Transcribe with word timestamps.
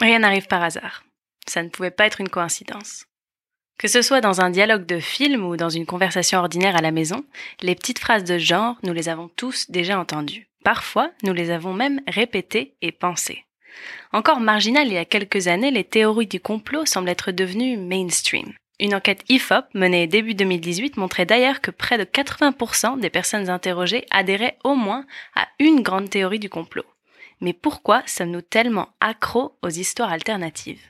Rien 0.00 0.20
n'arrive 0.20 0.46
par 0.46 0.62
hasard. 0.62 1.04
Ça 1.48 1.62
ne 1.62 1.68
pouvait 1.68 1.90
pas 1.90 2.06
être 2.06 2.20
une 2.20 2.28
coïncidence. 2.28 3.06
Que 3.78 3.88
ce 3.88 4.02
soit 4.02 4.20
dans 4.20 4.40
un 4.40 4.50
dialogue 4.50 4.86
de 4.86 4.98
film 4.98 5.44
ou 5.44 5.56
dans 5.56 5.68
une 5.68 5.86
conversation 5.86 6.40
ordinaire 6.40 6.76
à 6.76 6.82
la 6.82 6.90
maison, 6.90 7.24
les 7.62 7.74
petites 7.74 8.00
phrases 8.00 8.24
de 8.24 8.38
genre, 8.38 8.76
nous 8.82 8.92
les 8.92 9.08
avons 9.08 9.28
tous 9.28 9.70
déjà 9.70 9.98
entendues. 9.98 10.48
Parfois, 10.64 11.10
nous 11.22 11.32
les 11.32 11.50
avons 11.50 11.72
même 11.72 12.00
répétées 12.08 12.74
et 12.82 12.92
pensées. 12.92 13.44
Encore 14.12 14.40
marginal 14.40 14.88
il 14.88 14.94
y 14.94 14.98
a 14.98 15.04
quelques 15.04 15.46
années, 15.46 15.70
les 15.70 15.84
théories 15.84 16.26
du 16.26 16.40
complot 16.40 16.86
semblent 16.86 17.08
être 17.08 17.30
devenues 17.30 17.76
mainstream. 17.76 18.52
Une 18.80 18.94
enquête 18.94 19.24
IFOP 19.28 19.64
menée 19.74 20.06
début 20.06 20.34
2018 20.34 20.96
montrait 20.96 21.26
d'ailleurs 21.26 21.60
que 21.60 21.70
près 21.70 21.98
de 21.98 22.04
80% 22.04 23.00
des 23.00 23.10
personnes 23.10 23.50
interrogées 23.50 24.06
adhéraient 24.10 24.58
au 24.62 24.74
moins 24.74 25.04
à 25.34 25.48
une 25.58 25.82
grande 25.82 26.10
théorie 26.10 26.38
du 26.38 26.48
complot. 26.48 26.84
Mais 27.40 27.52
pourquoi 27.52 28.02
sommes-nous 28.06 28.42
tellement 28.42 28.88
accros 29.00 29.56
aux 29.62 29.68
histoires 29.68 30.12
alternatives? 30.12 30.82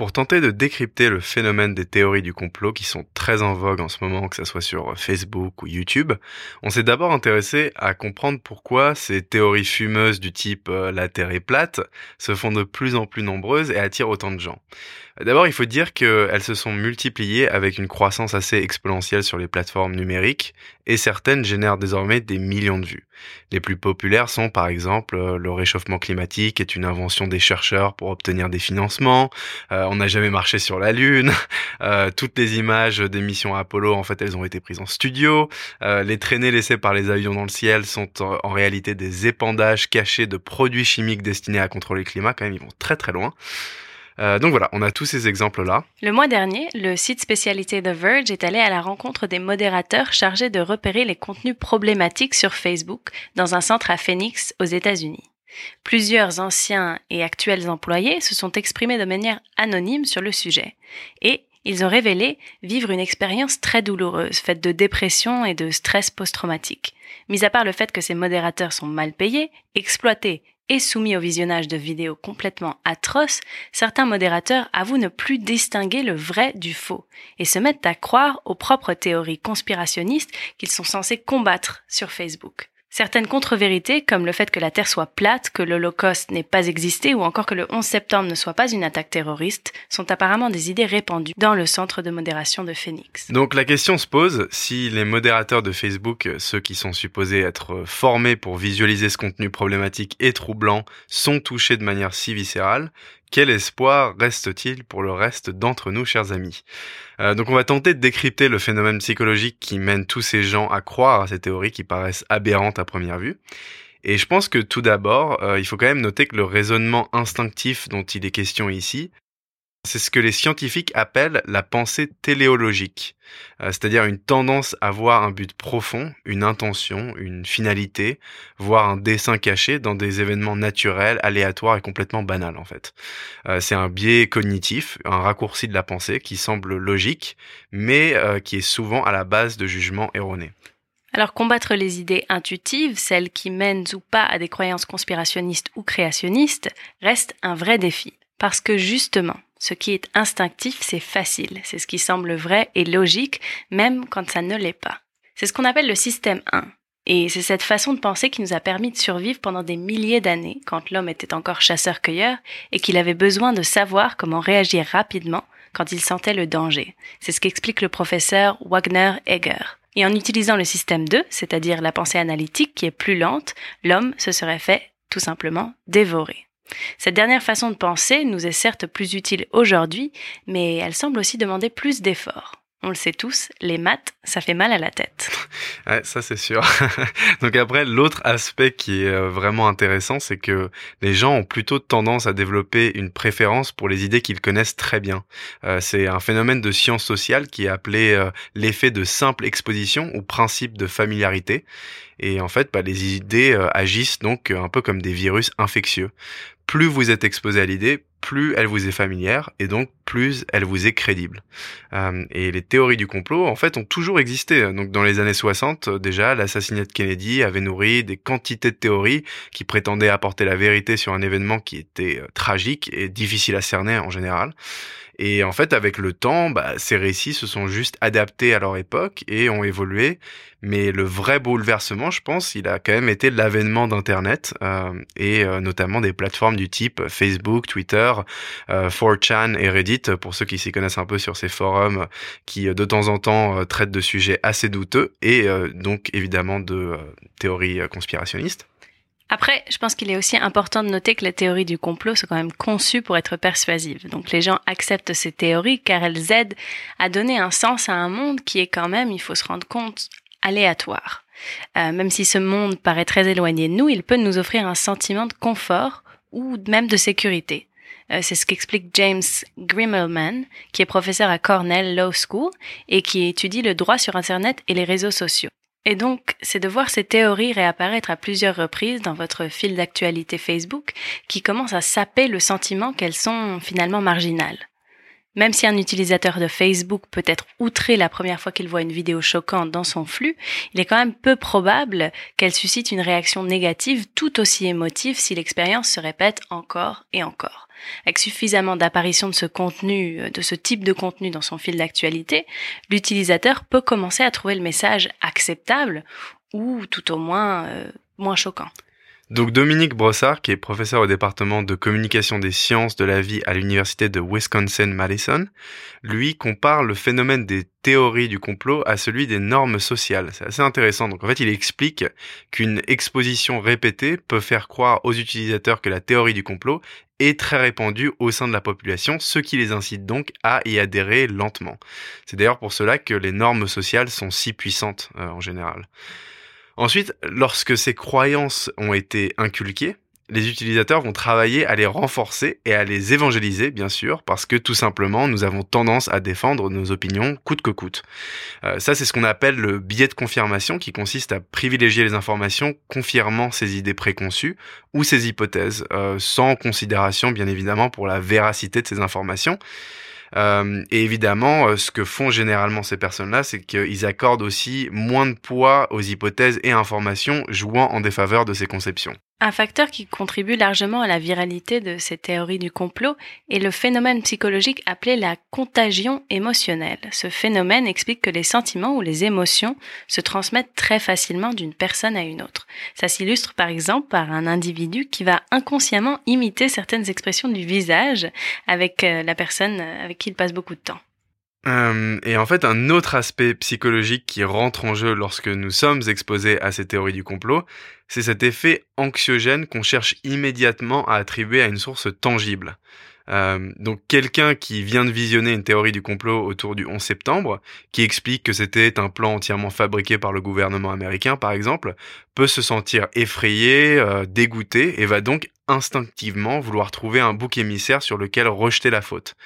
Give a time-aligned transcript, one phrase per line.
[0.00, 3.82] Pour tenter de décrypter le phénomène des théories du complot qui sont très en vogue
[3.82, 6.14] en ce moment, que ce soit sur Facebook ou YouTube,
[6.62, 11.32] on s'est d'abord intéressé à comprendre pourquoi ces théories fumeuses du type euh, la Terre
[11.32, 11.82] est plate
[12.16, 14.58] se font de plus en plus nombreuses et attirent autant de gens.
[15.22, 19.48] D'abord, il faut dire qu'elles se sont multipliées avec une croissance assez exponentielle sur les
[19.48, 20.54] plateformes numériques
[20.86, 23.06] et certaines génèrent désormais des millions de vues.
[23.52, 27.94] Les plus populaires sont par exemple euh, le réchauffement climatique est une invention des chercheurs
[27.94, 29.28] pour obtenir des financements,
[29.72, 31.32] euh, on n'a jamais marché sur la Lune,
[31.82, 35.48] euh, toutes les images des missions Apollo en fait elles ont été prises en studio,
[35.80, 40.26] les traînées laissées par les avions dans le ciel sont en réalité des épandages cachés
[40.26, 43.34] de produits chimiques destinés à contrôler le climat, quand même ils vont très très loin.
[44.20, 45.84] Euh, donc voilà, on a tous ces exemples-là.
[46.02, 50.12] Le mois dernier, le site spécialité The Verge est allé à la rencontre des modérateurs
[50.12, 55.29] chargés de repérer les contenus problématiques sur Facebook dans un centre à Phoenix, aux États-Unis.
[55.84, 60.76] Plusieurs anciens et actuels employés se sont exprimés de manière anonyme sur le sujet
[61.22, 66.10] et ils ont révélé vivre une expérience très douloureuse, faite de dépression et de stress
[66.10, 66.94] post-traumatique.
[67.28, 71.20] Mis à part le fait que ces modérateurs sont mal payés, exploités et soumis au
[71.20, 73.40] visionnage de vidéos complètement atroces,
[73.72, 77.06] certains modérateurs avouent ne plus distinguer le vrai du faux
[77.38, 82.70] et se mettent à croire aux propres théories conspirationnistes qu'ils sont censés combattre sur Facebook.
[82.92, 87.14] Certaines contre-vérités, comme le fait que la Terre soit plate, que l'Holocauste n'ait pas existé
[87.14, 90.70] ou encore que le 11 septembre ne soit pas une attaque terroriste, sont apparemment des
[90.70, 93.30] idées répandues dans le centre de modération de Phoenix.
[93.30, 97.84] Donc la question se pose, si les modérateurs de Facebook, ceux qui sont supposés être
[97.86, 102.90] formés pour visualiser ce contenu problématique et troublant, sont touchés de manière si viscérale,
[103.30, 106.64] quel espoir reste-t-il pour le reste d'entre nous, chers amis
[107.20, 110.68] euh, Donc on va tenter de décrypter le phénomène psychologique qui mène tous ces gens
[110.68, 113.38] à croire à ces théories qui paraissent aberrantes à première vue.
[114.02, 117.08] Et je pense que tout d'abord, euh, il faut quand même noter que le raisonnement
[117.12, 119.10] instinctif dont il est question ici
[119.84, 123.16] c'est ce que les scientifiques appellent la pensée téléologique,
[123.60, 128.20] euh, c'est-à-dire une tendance à voir un but profond, une intention, une finalité,
[128.58, 132.92] voire un dessin caché dans des événements naturels, aléatoires et complètement banals en fait.
[133.48, 137.38] Euh, c'est un biais cognitif, un raccourci de la pensée qui semble logique,
[137.72, 140.52] mais euh, qui est souvent à la base de jugements erronés.
[141.12, 145.82] Alors combattre les idées intuitives, celles qui mènent ou pas à des croyances conspirationnistes ou
[145.82, 146.68] créationnistes,
[147.02, 148.14] reste un vrai défi.
[148.38, 152.84] Parce que justement, ce qui est instinctif, c'est facile, c'est ce qui semble vrai et
[152.84, 153.40] logique,
[153.70, 155.02] même quand ça ne l'est pas.
[155.36, 156.64] C'est ce qu'on appelle le système 1.
[157.06, 160.20] Et c'est cette façon de penser qui nous a permis de survivre pendant des milliers
[160.20, 162.38] d'années, quand l'homme était encore chasseur-cueilleur,
[162.72, 166.96] et qu'il avait besoin de savoir comment réagir rapidement quand il sentait le danger.
[167.20, 169.78] C'est ce qu'explique le professeur Wagner Egger.
[169.94, 173.54] Et en utilisant le système 2, c'est-à-dire la pensée analytique qui est plus lente,
[173.84, 176.46] l'homme se serait fait tout simplement dévorer.
[176.98, 180.12] Cette dernière façon de penser nous est certes plus utile aujourd'hui,
[180.46, 182.60] mais elle semble aussi demander plus d'efforts.
[182.82, 185.30] On le sait tous, les maths, ça fait mal à la tête.
[185.86, 186.62] Ouais, ça c'est sûr.
[187.40, 190.70] Donc après, l'autre aspect qui est euh, vraiment intéressant, c'est que
[191.00, 195.00] les gens ont plutôt tendance à développer une préférence pour les idées qu'ils connaissent très
[195.00, 195.24] bien.
[195.64, 200.10] Euh, c'est un phénomène de science sociale qui est appelé euh, l'effet de simple exposition
[200.14, 201.64] ou principe de familiarité.
[202.20, 206.10] Et en fait, bah, les idées agissent donc un peu comme des virus infectieux
[206.70, 210.64] plus vous êtes exposé à l'idée, plus elle vous est familière et donc plus elle
[210.64, 211.42] vous est crédible.
[211.92, 214.72] Euh, et les théories du complot, en fait, ont toujours existé.
[214.72, 219.24] Donc dans les années 60, déjà, l'assassinat de Kennedy avait nourri des quantités de théories
[219.50, 223.62] qui prétendaient apporter la vérité sur un événement qui était euh, tragique et difficile à
[223.62, 224.54] cerner en général.
[225.22, 228.78] Et en fait, avec le temps, bah, ces récits se sont juste adaptés à leur
[228.78, 230.18] époque et ont évolué.
[230.62, 235.44] Mais le vrai bouleversement, je pense, il a quand même été l'avènement d'Internet euh, et
[235.44, 238.14] euh, notamment des plateformes du type Facebook, Twitter,
[238.70, 242.06] euh, 4chan et Reddit, pour ceux qui s'y connaissent un peu sur ces forums
[242.46, 246.96] qui de temps en temps traitent de sujets assez douteux et donc évidemment de
[247.38, 248.66] théories conspirationnistes.
[249.32, 252.26] Après, je pense qu'il est aussi important de noter que les théories du complot sont
[252.28, 254.08] quand même conçues pour être persuasives.
[254.08, 256.56] Donc les gens acceptent ces théories car elles aident
[256.98, 259.66] à donner un sens à un monde qui est quand même, il faut se rendre
[259.68, 260.08] compte,
[260.42, 261.22] aléatoire.
[261.78, 264.74] Euh, même si ce monde paraît très éloigné de nous, il peut nous offrir un
[264.74, 266.02] sentiment de confort
[266.32, 267.68] ou même de sécurité.
[268.10, 269.22] Euh, c'est ce qu'explique James
[269.56, 272.50] Grimmelman, qui est professeur à Cornell Law School
[272.88, 275.50] et qui étudie le droit sur Internet et les réseaux sociaux.
[275.84, 280.36] Et donc, c'est de voir ces théories réapparaître à plusieurs reprises dans votre fil d'actualité
[280.36, 280.92] Facebook
[281.26, 284.69] qui commence à saper le sentiment qu'elles sont finalement marginales.
[285.40, 288.92] Même si un utilisateur de Facebook peut être outré la première fois qu'il voit une
[288.92, 290.36] vidéo choquante dans son flux,
[290.74, 295.34] il est quand même peu probable qu'elle suscite une réaction négative tout aussi émotive si
[295.34, 297.68] l'expérience se répète encore et encore.
[298.04, 301.78] Avec suffisamment d'apparitions de ce contenu, euh, de ce type de contenu dans son fil
[301.78, 302.44] d'actualité,
[302.90, 306.04] l'utilisateur peut commencer à trouver le message acceptable
[306.52, 308.68] ou tout au moins euh, moins choquant.
[309.30, 313.42] Donc Dominique Brossard, qui est professeur au département de communication des sciences de la vie
[313.46, 315.46] à l'université de Wisconsin-Madison,
[316.02, 320.30] lui compare le phénomène des théories du complot à celui des normes sociales.
[320.32, 321.08] C'est assez intéressant.
[321.08, 322.04] Donc en fait, il explique
[322.50, 326.82] qu'une exposition répétée peut faire croire aux utilisateurs que la théorie du complot
[327.20, 330.80] est très répandue au sein de la population, ce qui les incite donc à y
[330.80, 331.78] adhérer lentement.
[332.26, 335.86] C'est d'ailleurs pour cela que les normes sociales sont si puissantes euh, en général.
[336.76, 339.96] Ensuite, lorsque ces croyances ont été inculquées,
[340.30, 344.56] les utilisateurs vont travailler à les renforcer et à les évangéliser, bien sûr, parce que
[344.56, 348.02] tout simplement, nous avons tendance à défendre nos opinions coûte que coûte.
[348.64, 352.14] Euh, ça, c'est ce qu'on appelle le biais de confirmation, qui consiste à privilégier les
[352.14, 354.56] informations confirmant ses idées préconçues
[354.94, 359.58] ou ses hypothèses, euh, sans considération, bien évidemment, pour la véracité de ces informations.
[360.36, 365.26] Euh, et évidemment, euh, ce que font généralement ces personnes-là, c'est qu'ils accordent aussi moins
[365.26, 369.16] de poids aux hypothèses et informations jouant en défaveur de ces conceptions.
[369.42, 373.16] Un facteur qui contribue largement à la viralité de ces théories du complot
[373.48, 376.98] est le phénomène psychologique appelé la contagion émotionnelle.
[377.10, 379.76] Ce phénomène explique que les sentiments ou les émotions
[380.08, 382.66] se transmettent très facilement d'une personne à une autre.
[382.94, 388.30] Ça s'illustre par exemple par un individu qui va inconsciemment imiter certaines expressions du visage
[388.66, 391.00] avec euh, la personne avec qui il passe beaucoup de temps.
[391.66, 396.02] Euh, et en fait, un autre aspect psychologique qui rentre en jeu lorsque nous sommes
[396.08, 397.66] exposés à ces théories du complot,
[398.08, 402.78] c'est cet effet anxiogène qu'on cherche immédiatement à attribuer à une source tangible.
[403.30, 407.60] Euh, donc quelqu'un qui vient de visionner une théorie du complot autour du 11 septembre,
[407.92, 411.94] qui explique que c'était un plan entièrement fabriqué par le gouvernement américain, par exemple,
[412.34, 418.02] peut se sentir effrayé, euh, dégoûté, et va donc instinctivement vouloir trouver un bouc émissaire
[418.02, 419.36] sur lequel rejeter la faute.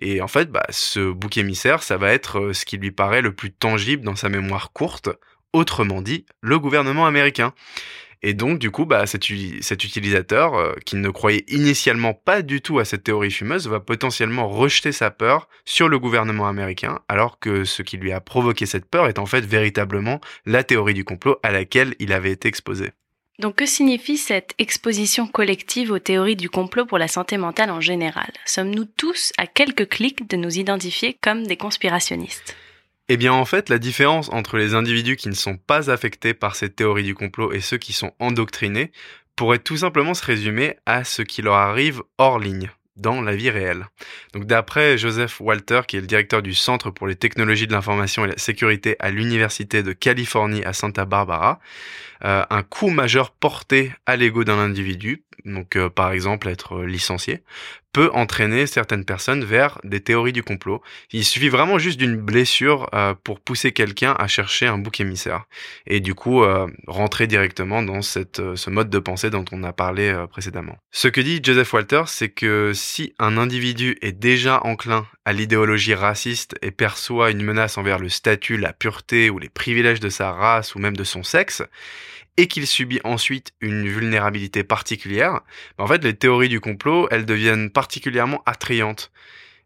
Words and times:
Et 0.00 0.22
en 0.22 0.28
fait, 0.28 0.50
bah, 0.50 0.64
ce 0.70 1.12
bouc 1.12 1.36
émissaire, 1.36 1.82
ça 1.82 1.98
va 1.98 2.12
être 2.12 2.38
euh, 2.38 2.52
ce 2.54 2.64
qui 2.64 2.78
lui 2.78 2.90
paraît 2.90 3.22
le 3.22 3.34
plus 3.34 3.52
tangible 3.52 4.04
dans 4.04 4.16
sa 4.16 4.30
mémoire 4.30 4.72
courte, 4.72 5.10
autrement 5.52 6.02
dit, 6.02 6.24
le 6.40 6.58
gouvernement 6.58 7.06
américain. 7.06 7.52
Et 8.26 8.32
donc, 8.32 8.58
du 8.58 8.70
coup, 8.70 8.86
bah, 8.86 9.06
cet, 9.06 9.28
utilisateur, 9.28 10.54
euh, 10.54 10.72
qui 10.86 10.96
ne 10.96 11.10
croyait 11.10 11.44
initialement 11.48 12.14
pas 12.14 12.40
du 12.40 12.62
tout 12.62 12.78
à 12.78 12.86
cette 12.86 13.04
théorie 13.04 13.30
fumeuse, 13.30 13.68
va 13.68 13.80
potentiellement 13.80 14.48
rejeter 14.48 14.92
sa 14.92 15.10
peur 15.10 15.46
sur 15.66 15.90
le 15.90 15.98
gouvernement 15.98 16.48
américain, 16.48 17.00
alors 17.08 17.38
que 17.38 17.64
ce 17.64 17.82
qui 17.82 17.98
lui 17.98 18.12
a 18.12 18.22
provoqué 18.22 18.64
cette 18.64 18.86
peur 18.86 19.08
est 19.08 19.18
en 19.18 19.26
fait 19.26 19.44
véritablement 19.44 20.22
la 20.46 20.64
théorie 20.64 20.94
du 20.94 21.04
complot 21.04 21.36
à 21.42 21.52
laquelle 21.52 21.96
il 21.98 22.14
avait 22.14 22.32
été 22.32 22.48
exposé. 22.48 22.92
Donc 23.40 23.56
que 23.56 23.66
signifie 23.66 24.16
cette 24.16 24.54
exposition 24.56 25.26
collective 25.26 25.90
aux 25.90 25.98
théories 25.98 26.36
du 26.36 26.48
complot 26.48 26.86
pour 26.86 26.96
la 26.96 27.08
santé 27.08 27.36
mentale 27.36 27.70
en 27.70 27.82
général? 27.82 28.32
Sommes-nous 28.46 28.86
tous 28.86 29.34
à 29.36 29.46
quelques 29.46 29.90
clics 29.90 30.30
de 30.30 30.38
nous 30.38 30.58
identifier 30.58 31.18
comme 31.20 31.46
des 31.46 31.58
conspirationnistes? 31.58 32.56
Eh 33.08 33.16
bien 33.16 33.32
en 33.32 33.44
fait, 33.44 33.68
la 33.68 33.78
différence 33.78 34.30
entre 34.30 34.56
les 34.56 34.74
individus 34.74 35.16
qui 35.16 35.28
ne 35.28 35.34
sont 35.34 35.56
pas 35.56 35.90
affectés 35.90 36.34
par 36.34 36.56
cette 36.56 36.76
théorie 36.76 37.04
du 37.04 37.14
complot 37.14 37.52
et 37.52 37.60
ceux 37.60 37.78
qui 37.78 37.92
sont 37.92 38.12
endoctrinés 38.18 38.92
pourrait 39.36 39.58
tout 39.58 39.78
simplement 39.78 40.14
se 40.14 40.24
résumer 40.24 40.76
à 40.86 41.04
ce 41.04 41.22
qui 41.22 41.42
leur 41.42 41.54
arrive 41.54 42.02
hors 42.18 42.38
ligne 42.38 42.70
dans 42.96 43.20
la 43.20 43.34
vie 43.34 43.50
réelle. 43.50 43.86
Donc 44.32 44.46
d'après 44.46 44.96
Joseph 44.96 45.40
Walter, 45.40 45.82
qui 45.86 45.96
est 45.96 46.00
le 46.00 46.06
directeur 46.06 46.42
du 46.42 46.54
Centre 46.54 46.90
pour 46.90 47.06
les 47.06 47.16
technologies 47.16 47.66
de 47.66 47.72
l'information 47.72 48.24
et 48.24 48.28
la 48.28 48.38
sécurité 48.38 48.96
à 49.00 49.10
l'Université 49.10 49.82
de 49.82 49.92
Californie 49.92 50.64
à 50.64 50.72
Santa 50.72 51.04
Barbara, 51.04 51.58
euh, 52.24 52.42
un 52.48 52.62
coût 52.62 52.88
majeur 52.88 53.32
porté 53.32 53.92
à 54.06 54.16
l'ego 54.16 54.44
d'un 54.44 54.58
individu, 54.58 55.24
donc 55.44 55.76
euh, 55.76 55.90
par 55.90 56.10
exemple 56.12 56.48
être 56.48 56.82
licencié, 56.82 57.42
peut 57.92 58.10
entraîner 58.14 58.66
certaines 58.66 59.04
personnes 59.04 59.44
vers 59.44 59.78
des 59.84 60.00
théories 60.00 60.32
du 60.32 60.42
complot. 60.42 60.80
Il 61.12 61.24
suffit 61.24 61.50
vraiment 61.50 61.78
juste 61.78 61.98
d'une 61.98 62.16
blessure 62.16 62.88
euh, 62.94 63.14
pour 63.22 63.40
pousser 63.40 63.72
quelqu'un 63.72 64.16
à 64.18 64.26
chercher 64.26 64.66
un 64.66 64.78
bouc 64.78 65.00
émissaire 65.00 65.44
et 65.86 66.00
du 66.00 66.14
coup 66.14 66.42
rentrer 66.86 67.26
directement 67.26 67.82
dans 67.82 68.00
ce 68.02 68.70
mode 68.70 68.90
de 68.90 68.98
pensée 68.98 69.30
dont 69.30 69.44
on 69.52 69.62
a 69.62 69.72
parlé 69.72 70.24
précédemment. 70.30 70.76
Ce 70.90 71.08
que 71.08 71.20
dit 71.20 71.40
Joseph 71.42 71.72
Walter, 71.72 72.04
c'est 72.06 72.30
que 72.30 72.72
si 72.74 73.14
un 73.18 73.36
individu 73.36 73.96
est 74.00 74.12
déjà 74.12 74.60
enclin 74.64 75.06
à 75.24 75.32
l'idéologie 75.32 75.94
raciste 75.94 76.56
et 76.62 76.70
perçoit 76.70 77.30
une 77.30 77.42
menace 77.42 77.78
envers 77.78 77.98
le 77.98 78.08
statut, 78.08 78.56
la 78.56 78.72
pureté 78.72 79.30
ou 79.30 79.38
les 79.38 79.48
privilèges 79.48 80.00
de 80.00 80.08
sa 80.08 80.32
race 80.32 80.74
ou 80.74 80.78
même 80.78 80.96
de 80.96 81.04
son 81.04 81.22
sexe, 81.22 81.62
et 82.36 82.48
qu'il 82.48 82.66
subit 82.66 83.00
ensuite 83.04 83.52
une 83.60 83.86
vulnérabilité 83.88 84.64
particulière, 84.64 85.40
ben, 85.78 85.84
en 85.84 85.86
fait, 85.86 86.02
les 86.04 86.14
théories 86.14 86.48
du 86.48 86.60
complot, 86.60 87.08
elles 87.10 87.26
deviennent 87.26 87.70
particulièrement 87.70 88.42
attrayantes. 88.46 89.10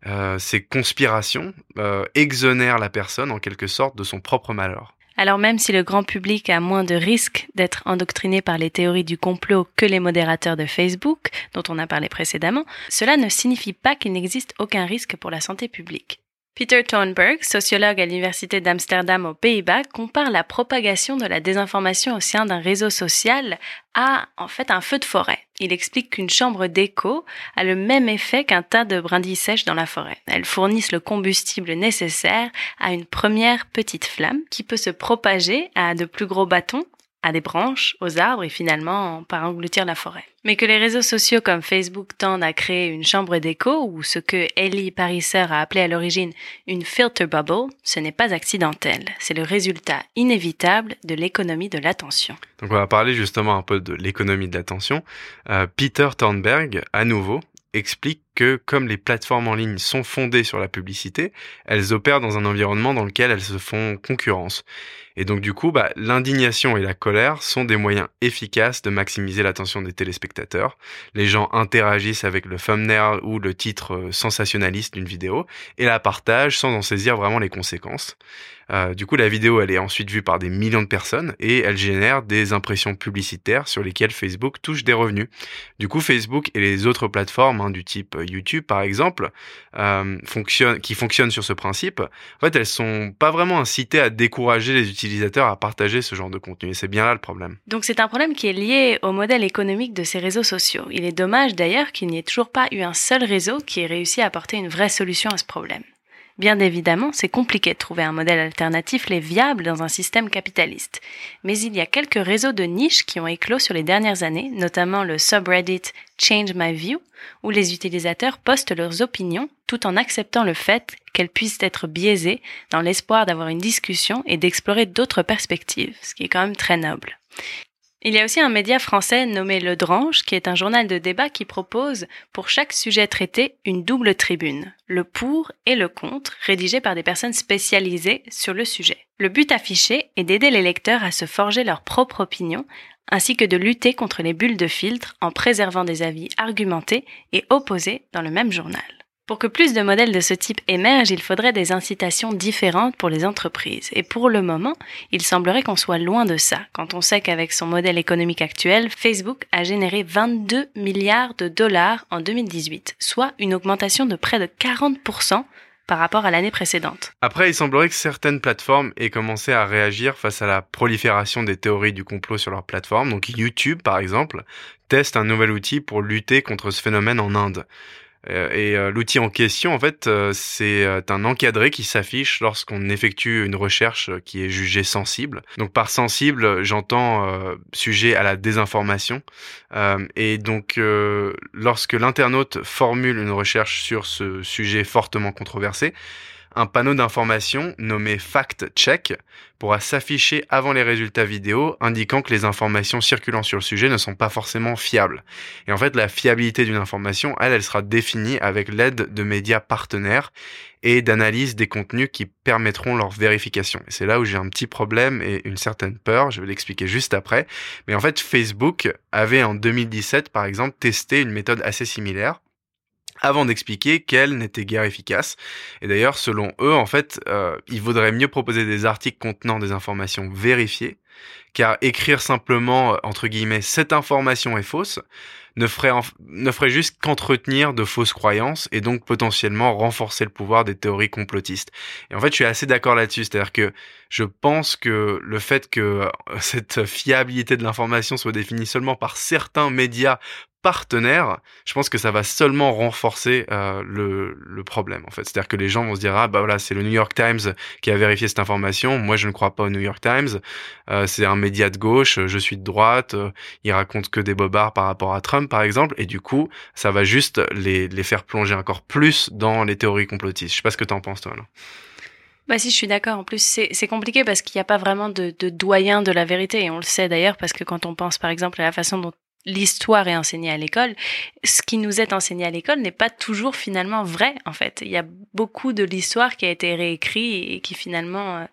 Euh, 0.07 0.39
ces 0.39 0.63
conspirations 0.63 1.55
euh, 1.79 2.05
exonèrent 2.15 2.79
la 2.79 2.89
personne 2.89 3.31
en 3.31 3.39
quelque 3.39 3.67
sorte 3.67 3.97
de 3.97 4.05
son 4.05 4.21
propre 4.21 4.55
malheur. 4.55 4.95
Alors 5.17 5.39
même 5.39 5.59
si 5.59 5.73
le 5.73 5.83
grand 5.83 6.05
public 6.05 6.49
a 6.49 6.61
moins 6.61 6.85
de 6.85 6.95
risques 6.95 7.49
d'être 7.57 7.83
endoctriné 7.87 8.41
par 8.41 8.57
les 8.57 8.71
théories 8.71 9.03
du 9.03 9.19
complot 9.19 9.67
que 9.75 9.85
les 9.85 9.99
modérateurs 9.99 10.57
de 10.57 10.65
Facebook, 10.65 11.31
dont 11.55 11.65
on 11.69 11.79
a 11.81 11.89
parlé 11.89 12.09
précédemment, 12.09 12.65
cela 12.89 13.17
ne 13.17 13.29
signifie 13.29 13.73
pas 13.73 13.97
qu'il 13.97 14.13
n'existe 14.13 14.55
aucun 14.61 14.87
risque 14.87 15.17
pour 15.17 15.33
la 15.33 15.41
santé 15.41 15.67
publique. 15.67 16.21
Peter 16.59 16.83
Thornberg, 16.83 17.39
sociologue 17.45 18.01
à 18.01 18.05
l'Université 18.05 18.61
d'Amsterdam 18.61 19.27
aux 19.27 19.35
Pays-Bas, 19.35 19.85
compare 19.95 20.33
la 20.33 20.43
propagation 20.43 21.17
de 21.17 21.25
la 21.25 21.39
désinformation 21.39 22.17
au 22.17 22.21
sein 22.21 22.47
d'un 22.47 22.59
réseau 22.59 22.91
social 22.91 23.61
à, 23.95 24.27
en 24.37 24.49
fait, 24.49 24.73
un 24.73 24.81
feu 24.81 24.99
de 24.99 25.05
forêt. 25.05 25.39
Il 25.61 25.73
explique 25.73 26.11
qu'une 26.11 26.29
chambre 26.29 26.67
d'écho 26.67 27.25
a 27.55 27.63
le 27.63 27.77
même 27.77 28.09
effet 28.09 28.43
qu'un 28.43 28.63
tas 28.63 28.85
de 28.85 29.01
brindilles 29.01 29.37
sèches 29.37 29.67
dans 29.67 29.75
la 29.75 29.87
forêt. 29.87 30.19
Elles 30.27 30.45
fournissent 30.45 30.91
le 30.91 30.99
combustible 30.99 31.75
nécessaire 31.75 32.51
à 32.81 32.93
une 32.93 33.07
première 33.07 33.67
petite 33.67 34.07
flamme 34.07 34.41
qui 34.51 34.65
peut 34.65 34.77
se 34.77 34.91
propager 34.91 35.71
à 35.77 35.95
de 35.95 36.07
plus 36.07 36.27
gros 36.27 36.45
bâtons 36.45 36.87
à 37.23 37.33
des 37.33 37.41
branches, 37.41 37.97
aux 38.01 38.19
arbres 38.19 38.45
et 38.45 38.49
finalement 38.49 39.25
par 39.25 39.45
engloutir 39.45 39.85
la 39.85 39.95
forêt. 39.95 40.25
Mais 40.45 40.57
que 40.57 40.65
les 40.65 40.79
réseaux 40.79 41.03
sociaux 41.03 41.41
comme 41.41 41.63
Facebook 41.63 42.17
tendent 42.17 42.45
à 42.45 42.53
créer 42.53 42.89
une 42.89 43.05
chambre 43.05 43.39
d'écho 43.39 43.89
ou 43.91 44.03
ce 44.03 44.19
que 44.19 44.47
Ellie 44.57 44.91
Pariser 44.91 45.39
a 45.39 45.61
appelé 45.61 45.81
à 45.81 45.89
l'origine 45.89 46.33
une 46.67 46.85
filter 46.85 47.27
bubble, 47.27 47.73
ce 47.83 47.99
n'est 48.01 48.13
pas 48.13 48.33
accidentel. 48.33 49.05
C'est 49.19 49.35
le 49.35 49.43
résultat 49.43 50.01
inévitable 50.17 50.95
de 51.05 51.15
l'économie 51.15 51.69
de 51.69 51.79
l'attention. 51.79 52.37
Donc 52.61 52.71
on 52.71 52.77
va 52.77 52.87
parler 52.87 53.15
justement 53.15 53.57
un 53.57 53.63
peu 53.63 53.81
de 53.81 53.95
l'économie 53.95 54.49
de 54.49 54.57
l'attention. 54.57 55.03
Euh, 55.51 55.67
Peter 55.77 56.09
Thornberg, 56.17 56.83
à 56.93 57.05
nouveau, 57.05 57.41
explique 57.75 58.23
que 58.39 58.55
comme 58.67 58.87
les 58.87 58.99
plateformes 58.99 59.49
en 59.49 59.57
ligne 59.57 59.79
sont 59.79 60.05
fondées 60.05 60.45
sur 60.45 60.61
la 60.61 60.69
publicité, 60.69 61.33
elles 61.65 61.93
opèrent 61.93 62.21
dans 62.21 62.39
un 62.39 62.45
environnement 62.45 62.95
dans 62.95 63.05
lequel 63.05 63.33
elles 63.33 63.41
se 63.41 63.59
font 63.59 63.97
concurrence. 63.97 64.65
Et 65.17 65.25
donc 65.25 65.41
du 65.41 65.53
coup, 65.53 65.73
bah, 65.73 65.91
l'indignation 65.97 66.77
et 66.77 66.81
la 66.81 66.95
colère 66.95 67.43
sont 67.43 67.65
des 67.65 67.77
moyens 67.77 68.07
efficaces 68.21 68.81
de 68.83 68.91
maximiser 68.91 69.43
l'attention 69.43 69.83
des 69.83 69.93
téléspectateurs. 69.93 70.79
Les 71.15 71.27
gens 71.27 71.49
interagissent 71.53 72.23
avec 72.23 72.47
le 72.47 72.59
thumbnail 72.59 73.19
ou 73.25 73.41
le 73.41 73.55
titre 73.55 73.95
euh, 73.95 74.13
sensationnaliste 74.13 74.95
d'une 74.95 75.07
vidéo 75.07 75.45
et 75.77 75.85
la 75.85 75.99
partagent 75.99 76.57
sans 76.57 76.73
en 76.73 76.83
saisir 76.83 77.17
vraiment 77.17 77.41
les 77.41 77.49
conséquences. 77.49 78.17
Euh, 78.71 78.95
du 78.95 79.07
coup, 79.07 79.17
la 79.17 79.29
vidéo, 79.29 79.61
elle 79.61 79.71
est 79.71 79.79
ensuite 79.79 80.11
vue 80.11 80.23
par 80.23 80.39
des 80.39 80.51
millions 80.51 80.83
de 80.83 80.87
personnes 80.87 81.35
et 81.41 81.61
elle 81.61 81.77
génère 81.77 82.23
des 82.23 82.53
impressions 82.53 82.95
publicitaires 82.95 83.67
sur 83.67 83.83
lesquelles 83.83 84.11
Facebook 84.11 84.61
touche 84.61 84.85
des 84.85 84.93
revenus. 84.93 85.29
Du 85.79 85.89
coup, 85.89 86.01
Facebook 86.01 86.51
et 86.55 86.61
les 86.61 86.87
autres 86.87 87.09
plateformes 87.09 87.61
hein, 87.61 87.71
du 87.71 87.85
type 87.85 88.15
euh, 88.17 88.25
YouTube, 88.29 88.65
par 88.65 88.83
exemple, 88.83 89.31
euh, 89.77 90.19
fonctionnent, 90.25 90.81
qui 90.81 90.95
sur 90.95 91.45
ce 91.45 91.53
principe, 91.53 92.01
en 92.01 92.47
fait, 92.47 92.57
elles 92.57 92.67
sont 92.67 93.13
pas 93.19 93.31
vraiment 93.31 93.59
incitées 93.61 94.01
à 94.01 94.11
décourager 94.11 94.75
les 94.75 94.91
utilisateurs 94.91 95.47
à 95.47 95.57
partager 95.57 96.03
ce 96.03 96.15
genre 96.15 96.31
de 96.31 96.39
contenu. 96.39 96.71
Et 96.71 96.75
c'est 96.75 96.89
bien 96.89 97.05
là 97.05 97.13
le 97.13 97.21
problème. 97.21 97.57
Donc 97.67 97.85
c'est 97.85 98.01
un 98.01 98.09
problème 98.09 98.35
qui 98.35 98.47
est 98.47 98.53
lié 98.53 98.99
au 99.03 99.13
modèle 99.13 99.45
économique 99.45 99.95
de 99.95 100.05
ces 100.05 100.19
réseaux 100.19 100.43
sociaux. 100.43 100.85
Il 100.91 101.05
est 101.05 101.13
dommage 101.13 101.55
d'ailleurs 101.55 101.93
qu'il 101.93 102.09
n'y 102.09 102.19
ait 102.19 102.23
toujours 102.23 102.51
pas 102.51 102.69
eu 102.73 102.81
un 102.81 102.95
seul 102.95 103.25
réseau 103.25 103.59
qui 103.59 103.81
ait 103.81 103.87
réussi 103.87 104.21
à 104.21 104.27
apporter 104.27 104.57
une 104.57 104.69
vraie 104.69 104.89
solution 104.89 105.31
à 105.31 105.39
ce 105.39 105.45
problème. 105.45 105.83
Bien 106.39 106.61
évidemment, 106.61 107.11
c'est 107.13 107.29
compliqué 107.29 107.73
de 107.73 107.79
trouver 107.79 108.05
un 108.05 108.13
modèle 108.13 108.39
alternatif 108.39 109.09
les 109.09 109.19
viable 109.19 109.65
dans 109.65 109.83
un 109.83 109.89
système 109.89 110.31
capitaliste. 110.31 111.01
Mais 111.43 111.59
il 111.59 111.75
y 111.75 111.81
a 111.81 111.87
quelques 111.87 112.25
réseaux 112.25 112.53
de 112.53 112.63
niche 112.63 113.05
qui 113.05 113.19
ont 113.19 113.27
éclos 113.27 113.59
sur 113.59 113.75
les 113.75 113.83
dernières 113.83 114.23
années, 114.23 114.49
notamment 114.55 115.03
le 115.03 115.19
subreddit 115.19 115.83
Change 116.17 116.55
My 116.55 116.73
View, 116.73 117.03
où 117.43 117.51
les 117.51 117.75
utilisateurs 117.75 118.39
postent 118.39 118.77
leurs 118.77 119.03
opinions 119.03 119.51
tout 119.67 119.85
en 119.85 119.97
acceptant 119.97 120.45
le 120.45 120.55
fait 120.55 120.97
qu'elles 121.13 121.29
puissent 121.29 121.59
être 121.61 121.89
biaisées 121.89 122.41
dans 122.71 122.81
l'espoir 122.83 123.27
d'avoir 123.27 123.49
une 123.49 123.59
discussion 123.59 124.23
et 124.25 124.37
d'explorer 124.37 124.87
d'autres 124.87 125.23
perspectives, 125.23 125.97
ce 126.03 126.15
qui 126.15 126.23
est 126.23 126.29
quand 126.29 126.43
même 126.43 126.57
très 126.57 126.77
noble. 126.77 127.19
Il 128.03 128.15
y 128.15 128.21
a 128.21 128.25
aussi 128.25 128.39
un 128.39 128.49
média 128.49 128.79
français 128.79 129.27
nommé 129.27 129.59
Le 129.59 129.75
Drange, 129.75 130.23
qui 130.23 130.37
est 130.37 130.47
un 130.47 130.55
journal 130.55 130.87
de 130.87 130.99
débat 130.99 131.31
qui 131.31 131.45
propose, 131.45 132.07
pour 132.33 132.49
chaque 132.49 132.73
sujet 132.73 133.09
traité, 133.09 133.57
une 133.65 133.83
double 133.83 134.15
tribune, 134.15 134.73
le 134.87 135.03
pour 135.03 135.51
et 135.67 135.75
le 135.75 135.89
contre, 135.89 136.37
rédigé 136.47 136.81
par 136.81 136.95
des 136.95 137.03
personnes 137.03 137.33
spécialisées 137.33 138.23
sur 138.31 138.55
le 138.55 138.65
sujet. 138.65 138.99
Le 139.19 139.29
but 139.29 139.51
affiché 139.51 140.11
est 140.17 140.23
d'aider 140.23 140.51
les 140.51 140.63
lecteurs 140.63 141.03
à 141.03 141.11
se 141.11 141.25
forger 141.25 141.65
leur 141.65 141.83
propre 141.83 142.21
opinion, 142.21 142.67
ainsi 143.11 143.37
que 143.37 143.45
de 143.45 143.57
lutter 143.57 143.95
contre 143.95 144.23
les 144.23 144.33
bulles 144.33 144.57
de 144.57 144.69
filtre 144.69 145.17
en 145.21 145.33
préservant 145.33 145.85
des 145.85 146.03
avis 146.03 146.29
argumentés 146.37 147.05
et 147.33 147.45
opposés 147.51 148.03
dans 148.13 148.23
le 148.23 148.31
même 148.31 148.53
journal. 148.53 148.98
Pour 149.29 149.39
que 149.39 149.47
plus 149.47 149.75
de 149.75 149.83
modèles 149.83 150.11
de 150.11 150.21
ce 150.21 150.33
type 150.33 150.63
émergent, 150.69 151.11
il 151.11 151.21
faudrait 151.21 151.53
des 151.53 151.71
incitations 151.71 152.33
différentes 152.33 152.97
pour 152.97 153.11
les 153.11 153.27
entreprises. 153.27 153.91
Et 153.93 154.03
pour 154.03 154.31
le 154.31 154.41
moment, 154.41 154.73
il 155.13 155.21
semblerait 155.21 155.63
qu'on 155.63 155.77
soit 155.77 155.99
loin 155.99 156.25
de 156.25 156.39
ça, 156.39 156.61
quand 156.73 156.95
on 156.95 157.03
sait 157.03 157.21
qu'avec 157.21 157.53
son 157.53 157.67
modèle 157.67 157.99
économique 157.99 158.41
actuel, 158.41 158.89
Facebook 158.89 159.45
a 159.53 159.65
généré 159.65 160.03
22 160.03 160.71
milliards 160.77 161.35
de 161.35 161.49
dollars 161.49 162.07
en 162.11 162.23
2018, 162.23 162.97
soit 162.99 163.35
une 163.39 163.53
augmentation 163.53 164.07
de 164.07 164.17
près 164.17 164.39
de 164.39 164.47
40% 164.47 165.45
par 165.87 165.99
rapport 165.99 166.25
à 166.25 166.31
l'année 166.31 166.51
précédente. 166.51 167.13
Après, 167.21 167.51
il 167.51 167.55
semblerait 167.55 167.91
que 167.91 167.95
certaines 167.95 168.41
plateformes 168.41 168.95
aient 168.97 169.11
commencé 169.11 169.53
à 169.53 169.67
réagir 169.67 170.17
face 170.17 170.41
à 170.41 170.47
la 170.47 170.63
prolifération 170.63 171.43
des 171.43 171.59
théories 171.59 171.93
du 171.93 172.03
complot 172.03 172.39
sur 172.39 172.51
leur 172.51 172.63
plateforme. 172.63 173.11
Donc 173.11 173.29
YouTube, 173.29 173.83
par 173.83 173.99
exemple, 173.99 174.45
teste 174.89 175.19
un 175.19 175.25
nouvel 175.25 175.51
outil 175.51 175.83
pour 175.83 176.01
lutter 176.01 176.41
contre 176.41 176.71
ce 176.71 176.81
phénomène 176.81 177.21
en 177.21 177.35
Inde. 177.35 177.67
Euh, 178.29 178.51
et 178.53 178.77
euh, 178.77 178.91
l'outil 178.91 179.19
en 179.19 179.31
question, 179.31 179.75
en 179.75 179.79
fait, 179.79 180.07
euh, 180.07 180.33
c'est 180.35 180.85
un 181.09 181.25
encadré 181.25 181.71
qui 181.71 181.85
s'affiche 181.85 182.41
lorsqu'on 182.41 182.89
effectue 182.89 183.45
une 183.45 183.57
recherche 183.57 184.11
qui 184.25 184.45
est 184.45 184.51
jugée 184.51 184.83
sensible. 184.83 185.43
Donc 185.57 185.73
par 185.73 185.91
sensible, 185.91 186.63
j'entends 186.63 187.29
sujet 187.73 188.15
à 188.15 188.23
la 188.23 188.37
désinformation. 188.37 189.23
et 190.17 190.39
donc 190.39 190.81
lorsque 191.53 191.93
l'internaute 191.93 192.63
formule 192.63 193.19
une 193.19 193.31
recherche 193.31 193.83
sur 193.83 194.07
ce 194.07 194.43
sujet 194.43 194.85
fortement 194.85 195.33
controversé, 195.33 195.95
un 196.59 196.67
panneau 196.67 196.93
d'information 196.95 197.73
nommé 197.79 198.19
Fact 198.19 198.67
Check 198.75 199.15
pourra 199.61 199.79
s'afficher 199.79 200.45
avant 200.49 200.73
les 200.73 200.83
résultats 200.83 201.25
vidéo, 201.25 201.77
indiquant 201.81 202.21
que 202.21 202.33
les 202.35 202.45
informations 202.45 203.01
circulant 203.01 203.45
sur 203.45 203.59
le 203.59 203.63
sujet 203.63 203.89
ne 203.89 203.97
sont 203.97 204.17
pas 204.17 204.29
forcément 204.29 204.75
fiables. 204.75 205.23
Et 205.69 205.73
en 205.73 205.77
fait, 205.77 205.95
la 205.95 206.09
fiabilité 206.09 206.65
d'une 206.65 206.77
information, 206.77 207.37
elle, 207.41 207.53
elle 207.53 207.63
sera 207.63 207.81
définie 207.81 208.39
avec 208.41 208.69
l'aide 208.73 209.15
de 209.15 209.23
médias 209.23 209.61
partenaires 209.61 210.33
et 210.83 211.01
d'analyse 211.01 211.55
des 211.55 211.69
contenus 211.69 212.09
qui 212.13 212.27
permettront 212.27 212.97
leur 212.97 213.11
vérification. 213.11 213.81
Et 213.87 213.93
c'est 213.93 214.07
là 214.07 214.19
où 214.19 214.25
j'ai 214.25 214.37
un 214.37 214.49
petit 214.49 214.67
problème 214.67 215.23
et 215.23 215.43
une 215.45 215.57
certaine 215.57 215.97
peur, 215.97 216.33
je 216.33 216.41
vais 216.41 216.47
l'expliquer 216.49 216.89
juste 216.89 217.15
après. 217.15 217.47
Mais 217.87 217.95
en 217.95 218.01
fait, 218.01 218.19
Facebook 218.19 218.93
avait 219.13 219.45
en 219.45 219.55
2017, 219.55 220.31
par 220.31 220.45
exemple, 220.45 220.77
testé 220.81 221.21
une 221.21 221.31
méthode 221.31 221.63
assez 221.65 221.85
similaire 221.85 222.41
avant 223.21 223.45
d'expliquer 223.45 224.01
qu'elle 224.01 224.37
n'était 224.37 224.65
guère 224.65 224.85
efficace. 224.85 225.37
Et 225.83 225.89
d'ailleurs, 225.89 226.17
selon 226.17 226.53
eux, 226.61 226.75
en 226.75 226.87
fait, 226.87 227.21
euh, 227.29 227.57
il 227.69 227.81
vaudrait 227.81 228.13
mieux 228.13 228.29
proposer 228.29 228.65
des 228.65 228.87
articles 228.87 229.19
contenant 229.19 229.59
des 229.59 229.73
informations 229.73 230.31
vérifiées, 230.33 230.99
car 231.53 231.77
écrire 231.81 232.21
simplement, 232.21 232.95
euh, 232.95 232.97
entre 233.03 233.29
guillemets, 233.29 233.63
cette 233.63 233.93
information 233.93 234.59
est 234.59 234.63
fausse, 234.63 235.01
ne 235.59 235.67
ferait, 235.67 235.91
ne 236.29 236.51
ferait 236.53 236.71
juste 236.71 236.99
qu'entretenir 237.03 237.75
de 237.75 237.85
fausses 237.85 238.13
croyances 238.13 238.69
et 238.71 238.81
donc 238.81 239.05
potentiellement 239.05 239.77
renforcer 239.77 240.25
le 240.25 240.31
pouvoir 240.31 240.65
des 240.65 240.77
théories 240.77 241.11
complotistes. 241.11 241.73
Et 242.11 242.15
en 242.15 242.21
fait, 242.21 242.29
je 242.29 242.37
suis 242.37 242.45
assez 242.45 242.67
d'accord 242.67 242.95
là-dessus, 242.95 243.25
c'est-à-dire 243.25 243.53
que 243.53 243.73
je 244.09 244.25
pense 244.25 244.77
que 244.77 245.21
le 245.23 245.39
fait 245.39 245.69
que 245.69 245.81
euh, 245.81 246.09
cette 246.41 246.85
fiabilité 246.85 247.57
de 247.57 247.65
l'information 247.65 248.17
soit 248.17 248.33
définie 248.33 248.67
seulement 248.67 248.95
par 248.95 249.17
certains 249.17 249.71
médias 249.71 250.19
partenaire, 250.63 251.39
je 251.65 251.73
pense 251.73 251.89
que 251.89 251.99
ça 251.99 252.11
va 252.11 252.23
seulement 252.23 252.73
renforcer 252.73 253.47
euh, 253.51 253.83
le, 253.87 254.65
problème 254.65 255.05
en 255.07 255.11
fait. 255.11 255.25
C'est-à-dire 255.25 255.49
que 255.49 255.57
les 255.57 255.69
gens 255.69 255.85
vont 255.85 255.95
se 255.95 256.01
dire 256.01 256.15
ah 256.15 256.29
bah 256.29 256.41
voilà 256.41 256.59
c'est 256.59 256.75
le 256.75 256.83
New 256.83 256.91
York 256.91 257.15
Times 257.15 257.55
qui 257.81 257.91
a 257.91 257.97
vérifié 257.97 258.29
cette 258.29 258.39
information. 258.39 258.99
Moi 258.99 259.17
je 259.17 259.27
ne 259.29 259.33
crois 259.33 259.55
pas 259.55 259.63
au 259.63 259.71
New 259.71 259.81
York 259.81 260.01
Times. 260.01 260.41
Euh, 260.91 261.07
c'est 261.07 261.25
un 261.25 261.37
média 261.37 261.71
de 261.71 261.79
gauche. 261.79 262.19
Je 262.27 262.39
suis 262.39 262.57
de 262.57 262.65
droite. 262.65 263.15
Euh, 263.15 263.31
il 263.65 263.73
raconte 263.73 264.11
que 264.11 264.21
des 264.21 264.35
bobards 264.35 264.73
par 264.73 264.85
rapport 264.85 265.15
à 265.15 265.21
Trump 265.21 265.49
par 265.49 265.63
exemple. 265.63 265.95
Et 265.97 266.07
du 266.07 266.21
coup 266.21 266.49
ça 266.75 266.91
va 266.91 267.05
juste 267.05 267.41
les, 267.53 267.89
les 267.89 268.03
faire 268.03 268.25
plonger 268.25 268.55
encore 268.55 268.83
plus 268.83 269.31
dans 269.33 269.65
les 269.65 269.77
théories 269.77 270.07
complotistes. 270.07 270.53
Je 270.53 270.57
sais 270.57 270.63
pas 270.63 270.71
ce 270.71 270.77
que 270.77 270.85
t'en 270.85 271.01
penses 271.01 271.23
toi 271.23 271.35
là. 271.37 271.45
Bah 272.49 272.59
si, 272.59 272.71
je 272.71 272.77
suis 272.77 272.87
d'accord. 272.87 273.19
En 273.19 273.25
plus, 273.25 273.43
c'est 273.43 273.89
compliqué 273.89 274.25
parce 274.25 274.41
qu'il 274.41 274.59
n'y 274.59 274.63
a 274.63 274.65
pas 274.65 274.79
vraiment 274.79 275.11
de, 275.11 275.35
de 275.39 275.51
doyen 275.51 276.01
de 276.01 276.11
la 276.11 276.25
vérité. 276.25 276.65
Et 276.65 276.71
on 276.71 276.77
le 276.77 276.83
sait 276.83 277.09
d'ailleurs 277.09 277.37
parce 277.37 277.53
que 277.53 277.63
quand 277.63 277.85
on 277.85 277.95
pense 277.95 278.17
par 278.17 278.31
exemple 278.31 278.63
à 278.63 278.65
la 278.65 278.73
façon 278.73 278.97
dont 278.97 279.13
l'histoire 279.45 280.07
est 280.09 280.17
enseignée 280.17 280.51
à 280.51 280.57
l'école, 280.57 280.95
ce 281.45 281.63
qui 281.63 281.79
nous 281.79 282.01
est 282.01 282.13
enseigné 282.13 282.45
à 282.45 282.51
l'école 282.51 282.81
n'est 282.81 282.91
pas 282.91 283.11
toujours 283.11 283.57
finalement 283.57 284.03
vrai 284.03 284.35
en 284.45 284.53
fait. 284.53 284.81
Il 284.83 284.89
y 284.89 284.97
a 284.97 285.05
beaucoup 285.35 285.73
de 285.73 285.85
l'histoire 285.85 286.37
qui 286.37 286.47
a 286.47 286.51
été 286.51 286.75
réécrit 286.75 287.55
et 287.55 287.61
qui 287.61 287.75
finalement 287.75 288.39
euh, 288.39 288.45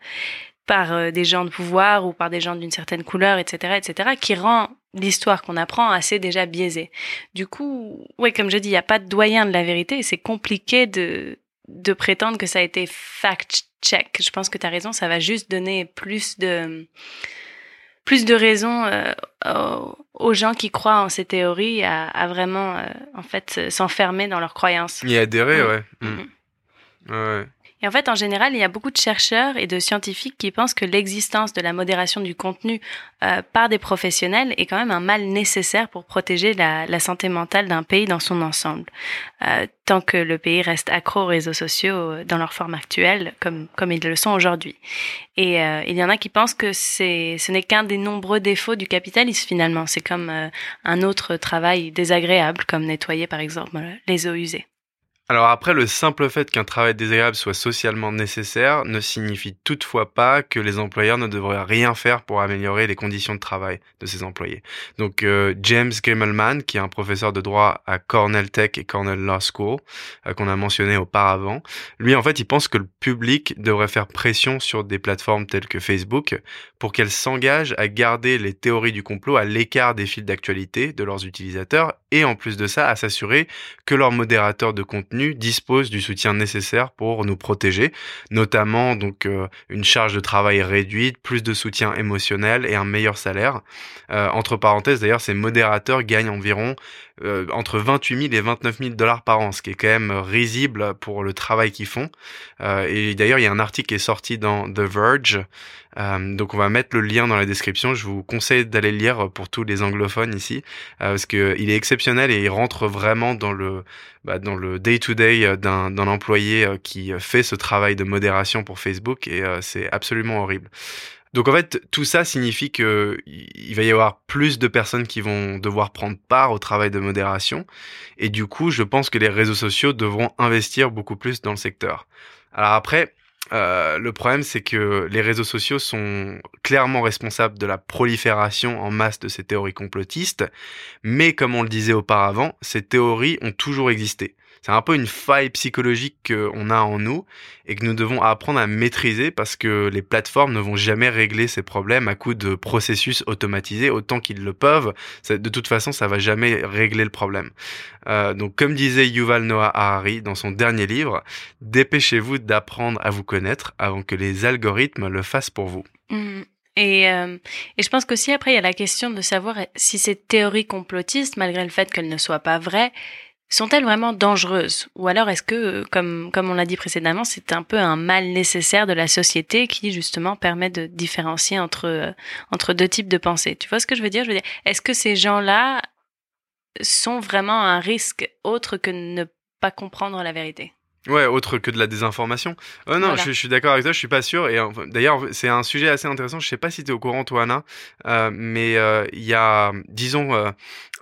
par 0.65 0.93
euh, 0.93 1.11
des 1.11 1.25
gens 1.25 1.45
de 1.45 1.49
pouvoir 1.49 2.05
ou 2.05 2.13
par 2.13 2.29
des 2.29 2.41
gens 2.41 2.55
d'une 2.55 2.71
certaine 2.71 3.03
couleur, 3.03 3.37
etc., 3.37 3.75
etc., 3.77 4.11
qui 4.19 4.35
rend 4.35 4.69
l'histoire 4.93 5.41
qu'on 5.41 5.57
apprend 5.57 5.89
assez 5.89 6.19
déjà 6.19 6.45
biaisée. 6.45 6.91
Du 7.33 7.47
coup, 7.47 8.07
oui, 8.17 8.31
comme 8.31 8.49
je 8.49 8.57
dis, 8.57 8.69
il 8.69 8.71
n'y 8.71 8.77
a 8.77 8.81
pas 8.83 8.99
de 8.99 9.07
doyen 9.07 9.45
de 9.45 9.51
la 9.51 9.63
vérité 9.63 9.99
et 9.99 10.03
c'est 10.03 10.17
compliqué 10.17 10.87
de, 10.87 11.37
de 11.67 11.93
prétendre 11.93 12.37
que 12.37 12.45
ça 12.45 12.59
a 12.59 12.61
été 12.61 12.85
fact-check. 12.87 14.21
Je 14.21 14.29
pense 14.29 14.49
que 14.49 14.57
tu 14.57 14.65
as 14.65 14.69
raison, 14.69 14.93
ça 14.93 15.07
va 15.07 15.19
juste 15.19 15.51
donner 15.51 15.85
plus 15.85 16.39
de 16.39 16.87
plus 18.05 18.23
de 18.23 18.35
raisons 18.35 18.85
euh, 18.85 19.13
gens 20.33 20.53
qui 20.53 20.71
croient 20.71 21.01
en 21.01 21.09
ces 21.09 21.25
théories 21.25 21.83
à, 21.83 22.27
vraiment, 22.27 22.77
euh, 22.77 22.85
en 23.15 23.21
fait, 23.21 23.69
s'enfermer 23.69 24.27
dans 24.27 24.39
leurs 24.39 24.53
croyances. 24.53 25.01
Y 25.03 25.17
adhérer, 25.17 25.63
ouais. 25.63 25.83
Mm. 26.01 26.07
Mm. 26.07 27.11
ouais. 27.11 27.47
Et 27.85 27.87
en 27.87 27.91
fait, 27.91 28.09
en 28.09 28.15
général, 28.15 28.53
il 28.55 28.57
y 28.57 28.63
a 28.63 28.67
beaucoup 28.67 28.89
de 28.89 28.97
chercheurs 28.97 29.57
et 29.57 29.67
de 29.67 29.77
scientifiques 29.77 30.39
qui 30.39 30.49
pensent 30.49 30.73
que 30.73 30.85
l'existence 30.85 31.53
de 31.53 31.61
la 31.61 31.71
modération 31.71 32.19
du 32.19 32.33
contenu 32.33 32.81
euh, 33.23 33.43
par 33.53 33.69
des 33.69 33.77
professionnels 33.77 34.55
est 34.57 34.65
quand 34.65 34.79
même 34.79 34.89
un 34.89 34.99
mal 34.99 35.25
nécessaire 35.25 35.87
pour 35.89 36.03
protéger 36.03 36.55
la, 36.55 36.87
la 36.87 36.99
santé 36.99 37.29
mentale 37.29 37.67
d'un 37.67 37.83
pays 37.83 38.05
dans 38.05 38.19
son 38.19 38.41
ensemble. 38.41 38.85
Euh, 39.45 39.67
tant 39.85 40.01
que 40.01 40.17
le 40.17 40.39
pays 40.39 40.63
reste 40.63 40.89
accro 40.89 41.19
aux 41.19 41.25
réseaux 41.27 41.53
sociaux 41.53 41.93
euh, 41.93 42.23
dans 42.23 42.39
leur 42.39 42.53
forme 42.53 42.73
actuelle, 42.73 43.35
comme, 43.39 43.67
comme 43.75 43.91
ils 43.91 44.03
le 44.03 44.15
sont 44.15 44.31
aujourd'hui. 44.31 44.75
Et 45.37 45.61
euh, 45.61 45.83
il 45.85 45.95
y 45.95 46.03
en 46.03 46.09
a 46.09 46.17
qui 46.17 46.29
pensent 46.29 46.55
que 46.55 46.73
c'est, 46.73 47.37
ce 47.37 47.51
n'est 47.51 47.61
qu'un 47.61 47.83
des 47.83 47.99
nombreux 47.99 48.39
défauts 48.39 48.75
du 48.75 48.87
capitalisme 48.87 49.47
finalement. 49.47 49.85
C'est 49.85 50.01
comme 50.01 50.31
euh, 50.31 50.49
un 50.85 51.03
autre 51.03 51.35
travail 51.35 51.91
désagréable, 51.91 52.65
comme 52.65 52.85
nettoyer 52.85 53.27
par 53.27 53.41
exemple 53.41 53.77
les 54.07 54.25
eaux 54.25 54.33
usées. 54.33 54.65
Alors 55.27 55.47
après, 55.47 55.73
le 55.73 55.87
simple 55.87 56.29
fait 56.29 56.51
qu'un 56.51 56.63
travail 56.63 56.93
désagréable 56.93 57.35
soit 57.35 57.55
socialement 57.55 58.11
nécessaire 58.11 58.85
ne 58.85 58.99
signifie 58.99 59.57
toutefois 59.63 60.13
pas 60.13 60.43
que 60.43 60.59
les 60.59 60.77
employeurs 60.77 61.17
ne 61.17 61.25
devraient 61.25 61.63
rien 61.63 61.95
faire 61.95 62.21
pour 62.21 62.41
améliorer 62.41 62.85
les 62.85 62.93
conditions 62.93 63.33
de 63.33 63.39
travail 63.39 63.79
de 63.99 64.05
ses 64.05 64.21
employés. 64.21 64.61
Donc 64.99 65.23
euh, 65.23 65.55
James 65.63 65.91
Grimmelman, 66.03 66.61
qui 66.61 66.77
est 66.77 66.79
un 66.79 66.89
professeur 66.89 67.33
de 67.33 67.41
droit 67.41 67.81
à 67.87 67.97
Cornell 67.97 68.51
Tech 68.51 68.77
et 68.77 68.85
Cornell 68.85 69.17
Law 69.17 69.39
School, 69.39 69.79
euh, 70.27 70.35
qu'on 70.35 70.47
a 70.47 70.55
mentionné 70.55 70.95
auparavant, 70.95 71.63
lui 71.97 72.13
en 72.13 72.21
fait 72.21 72.39
il 72.39 72.45
pense 72.45 72.67
que 72.67 72.77
le 72.77 72.87
public 72.99 73.59
devrait 73.59 73.87
faire 73.87 74.05
pression 74.05 74.59
sur 74.59 74.83
des 74.83 74.99
plateformes 74.99 75.47
telles 75.47 75.67
que 75.67 75.79
Facebook 75.79 76.39
pour 76.77 76.91
qu'elles 76.91 77.09
s'engagent 77.09 77.73
à 77.79 77.87
garder 77.87 78.37
les 78.37 78.53
théories 78.53 78.91
du 78.91 79.01
complot 79.01 79.37
à 79.37 79.43
l'écart 79.43 79.95
des 79.95 80.05
fils 80.05 80.23
d'actualité 80.23 80.93
de 80.93 81.03
leurs 81.03 81.25
utilisateurs 81.25 81.93
et 82.11 82.23
en 82.25 82.35
plus 82.35 82.57
de 82.57 82.67
ça 82.67 82.89
à 82.89 82.95
s'assurer 82.95 83.47
que 83.87 83.95
leurs 83.95 84.11
modérateurs 84.11 84.75
de 84.75 84.83
contenu 84.83 85.14
disposent 85.33 85.89
du 85.89 86.01
soutien 86.01 86.33
nécessaire 86.33 86.91
pour 86.91 87.25
nous 87.25 87.37
protéger, 87.37 87.91
notamment 88.31 88.95
donc 88.95 89.25
euh, 89.25 89.47
une 89.69 89.83
charge 89.83 90.13
de 90.13 90.19
travail 90.19 90.61
réduite, 90.61 91.17
plus 91.17 91.43
de 91.43 91.53
soutien 91.53 91.93
émotionnel 91.95 92.65
et 92.65 92.75
un 92.75 92.85
meilleur 92.85 93.17
salaire. 93.17 93.61
Euh, 94.11 94.29
entre 94.29 94.57
parenthèses, 94.57 94.99
d'ailleurs, 94.99 95.21
ces 95.21 95.33
modérateurs 95.33 96.03
gagnent 96.03 96.29
environ 96.29 96.75
euh, 97.23 97.45
entre 97.51 97.79
28 97.79 98.29
000 98.29 98.33
et 98.33 98.41
29 98.41 98.77
000 98.77 98.89
dollars 98.91 99.23
par 99.23 99.39
an, 99.39 99.51
ce 99.51 99.61
qui 99.61 99.71
est 99.71 99.75
quand 99.75 99.87
même 99.87 100.11
risible 100.11 100.93
pour 100.95 101.23
le 101.23 101.33
travail 101.33 101.71
qu'ils 101.71 101.85
font. 101.85 102.09
Et 102.61 103.15
d'ailleurs, 103.15 103.39
il 103.39 103.43
y 103.43 103.47
a 103.47 103.51
un 103.51 103.59
article 103.59 103.87
qui 103.87 103.95
est 103.95 103.99
sorti 103.99 104.37
dans 104.37 104.71
The 104.71 104.79
Verge, 104.79 105.45
donc 105.97 106.53
on 106.53 106.57
va 106.57 106.67
mettre 106.69 106.95
le 106.95 107.01
lien 107.01 107.27
dans 107.27 107.37
la 107.37 107.45
description. 107.45 107.93
Je 107.93 108.05
vous 108.05 108.23
conseille 108.23 108.65
d'aller 108.65 108.91
le 108.91 108.97
lire 108.97 109.29
pour 109.31 109.49
tous 109.49 109.63
les 109.63 109.81
anglophones 109.81 110.35
ici, 110.35 110.63
parce 110.99 111.25
que 111.25 111.55
il 111.57 111.69
est 111.69 111.75
exceptionnel 111.75 112.31
et 112.31 112.41
il 112.43 112.49
rentre 112.49 112.87
vraiment 112.87 113.33
dans 113.33 113.53
le 113.53 113.83
bah, 114.25 114.39
dans 114.39 114.55
le 114.55 114.79
day 114.79 114.97
day 115.13 115.55
d'un 115.57 115.97
employé 115.97 116.67
qui 116.81 117.11
fait 117.19 117.43
ce 117.43 117.55
travail 117.55 117.95
de 117.95 118.03
modération 118.03 118.63
pour 118.63 118.79
Facebook 118.79 119.27
et 119.27 119.43
c'est 119.61 119.91
absolument 119.91 120.41
horrible. 120.41 120.69
Donc 121.35 121.49
en 121.49 121.51
fait, 121.51 121.81
tout 121.91 122.05
ça 122.05 122.23
signifie 122.23 122.71
que 122.71 123.17
il 123.25 123.75
va 123.75 123.83
y 123.83 123.91
avoir 123.91 124.21
plus 124.21 124.57
de 124.57 124.69
personnes 124.69 125.05
qui 125.05 125.19
vont 125.19 125.57
devoir 125.59 125.91
prendre 125.91 126.15
part 126.29 126.53
au 126.53 126.59
travail 126.59 126.89
de 126.91 126.99
modération. 126.99 127.67
Et 128.17 128.29
du 128.29 128.47
coup, 128.47 128.71
je 128.71 128.83
pense 128.83 129.09
que 129.09 129.17
les 129.17 129.27
réseaux 129.27 129.53
sociaux 129.53 129.91
devront 129.91 130.31
investir 130.37 130.91
beaucoup 130.91 131.17
plus 131.17 131.41
dans 131.41 131.51
le 131.51 131.57
secteur. 131.57 132.07
Alors 132.53 132.71
après, 132.71 133.13
euh, 133.51 133.97
le 133.97 134.13
problème, 134.13 134.43
c'est 134.43 134.61
que 134.61 135.09
les 135.11 135.19
réseaux 135.19 135.43
sociaux 135.43 135.77
sont 135.77 136.39
clairement 136.63 137.01
responsables 137.01 137.59
de 137.59 137.65
la 137.65 137.77
prolifération 137.77 138.81
en 138.81 138.89
masse 138.89 139.19
de 139.19 139.27
ces 139.27 139.43
théories 139.43 139.73
complotistes, 139.73 140.45
mais 141.03 141.33
comme 141.33 141.53
on 141.53 141.63
le 141.63 141.69
disait 141.69 141.91
auparavant, 141.91 142.57
ces 142.61 142.81
théories 142.81 143.37
ont 143.41 143.51
toujours 143.51 143.91
existé. 143.91 144.35
C'est 144.65 144.71
un 144.71 144.81
peu 144.81 144.95
une 144.95 145.05
faille 145.05 145.51
psychologique 145.51 146.15
qu'on 146.25 146.71
a 146.71 146.79
en 146.79 146.97
nous 146.97 147.23
et 147.67 147.75
que 147.75 147.85
nous 147.85 147.93
devons 147.93 148.23
apprendre 148.23 148.59
à 148.59 148.65
maîtriser 148.65 149.29
parce 149.29 149.55
que 149.55 149.91
les 149.93 150.01
plateformes 150.01 150.53
ne 150.53 150.59
vont 150.59 150.75
jamais 150.75 151.09
régler 151.09 151.47
ces 151.47 151.61
problèmes 151.61 152.07
à 152.07 152.15
coup 152.15 152.33
de 152.33 152.55
processus 152.55 153.23
automatisés 153.27 153.91
autant 153.91 154.19
qu'ils 154.19 154.43
le 154.43 154.53
peuvent. 154.53 154.95
De 155.29 155.49
toute 155.49 155.67
façon, 155.67 155.91
ça 155.91 156.07
va 156.07 156.17
jamais 156.17 156.65
régler 156.65 157.03
le 157.03 157.11
problème. 157.11 157.51
Euh, 158.07 158.33
donc, 158.33 158.55
comme 158.55 158.73
disait 158.73 159.07
Yuval 159.07 159.43
Noah 159.43 159.69
Harari 159.71 160.23
dans 160.23 160.33
son 160.33 160.49
dernier 160.49 160.87
livre, 160.87 161.23
dépêchez-vous 161.61 162.39
d'apprendre 162.39 162.99
à 163.03 163.11
vous 163.11 163.23
connaître 163.23 163.75
avant 163.77 164.01
que 164.01 164.15
les 164.15 164.45
algorithmes 164.45 165.09
le 165.09 165.21
fassent 165.21 165.51
pour 165.51 165.67
vous. 165.67 165.83
Mmh. 166.09 166.41
Et, 166.77 167.09
euh, 167.09 167.37
et 167.77 167.83
je 167.83 167.89
pense 167.89 168.03
qu'aussi 168.03 168.33
après, 168.33 168.51
il 168.51 168.55
y 168.55 168.57
a 168.57 168.61
la 168.61 168.73
question 168.73 169.09
de 169.09 169.21
savoir 169.21 169.57
si 169.75 169.97
ces 169.97 170.15
théories 170.15 170.65
complotistes, 170.65 171.37
malgré 171.37 171.63
le 171.63 171.69
fait 171.69 171.89
qu'elles 171.91 172.09
ne 172.09 172.17
soient 172.17 172.39
pas 172.39 172.59
vraies, 172.59 172.91
sont-elles 173.49 173.83
vraiment 173.83 174.13
dangereuses? 174.13 174.87
Ou 174.95 175.07
alors 175.07 175.29
est-ce 175.29 175.43
que, 175.43 175.83
comme, 175.91 176.31
comme 176.33 176.49
on 176.49 176.53
l'a 176.53 176.65
dit 176.65 176.77
précédemment, 176.77 177.23
c'est 177.23 177.51
un 177.51 177.63
peu 177.63 177.77
un 177.77 177.95
mal 177.95 178.27
nécessaire 178.27 178.87
de 178.87 178.93
la 178.93 179.07
société 179.07 179.67
qui 179.67 179.91
justement 179.91 180.35
permet 180.35 180.69
de 180.69 180.87
différencier 180.87 181.59
entre, 181.59 181.87
euh, 181.87 182.11
entre 182.51 182.73
deux 182.73 182.87
types 182.87 183.07
de 183.07 183.17
pensées? 183.17 183.55
Tu 183.55 183.69
vois 183.69 183.79
ce 183.79 183.87
que 183.87 183.95
je 183.95 184.03
veux 184.03 184.09
dire? 184.09 184.23
Je 184.23 184.29
veux 184.29 184.35
dire, 184.35 184.49
est-ce 184.65 184.81
que 184.81 184.93
ces 184.93 185.15
gens-là 185.15 185.81
sont 186.81 187.19
vraiment 187.19 187.61
un 187.61 187.79
risque 187.79 188.29
autre 188.43 188.77
que 188.77 188.91
ne 188.91 189.25
pas 189.61 189.71
comprendre 189.71 190.21
la 190.21 190.31
vérité? 190.31 190.74
Ouais, 191.07 191.27
autre 191.27 191.59
que 191.59 191.69
de 191.69 191.77
la 191.77 191.85
désinformation. 191.85 192.55
Oh 192.87 192.97
non, 192.97 193.15
je, 193.15 193.31
suis 193.31 193.47
d'accord 193.47 193.73
avec 193.73 193.83
toi, 193.83 193.91
je 193.91 193.97
suis 193.97 194.07
pas 194.07 194.23
sûr. 194.23 194.49
Et 194.49 194.59
d'ailleurs, 194.87 195.21
c'est 195.31 195.47
un 195.47 195.61
sujet 195.61 195.87
assez 195.87 196.07
intéressant. 196.07 196.39
Je 196.39 196.47
sais 196.47 196.57
pas 196.57 196.71
si 196.71 196.83
tu 196.83 196.91
es 196.91 196.93
au 196.93 196.99
courant, 196.99 197.23
toi, 197.23 197.43
Anna, 197.43 197.63
euh, 198.07 198.31
mais 198.33 198.75
euh, 198.77 199.05
il 199.13 199.23
y 199.23 199.35
a, 199.35 199.71
disons, 199.87 200.33
euh, 200.33 200.49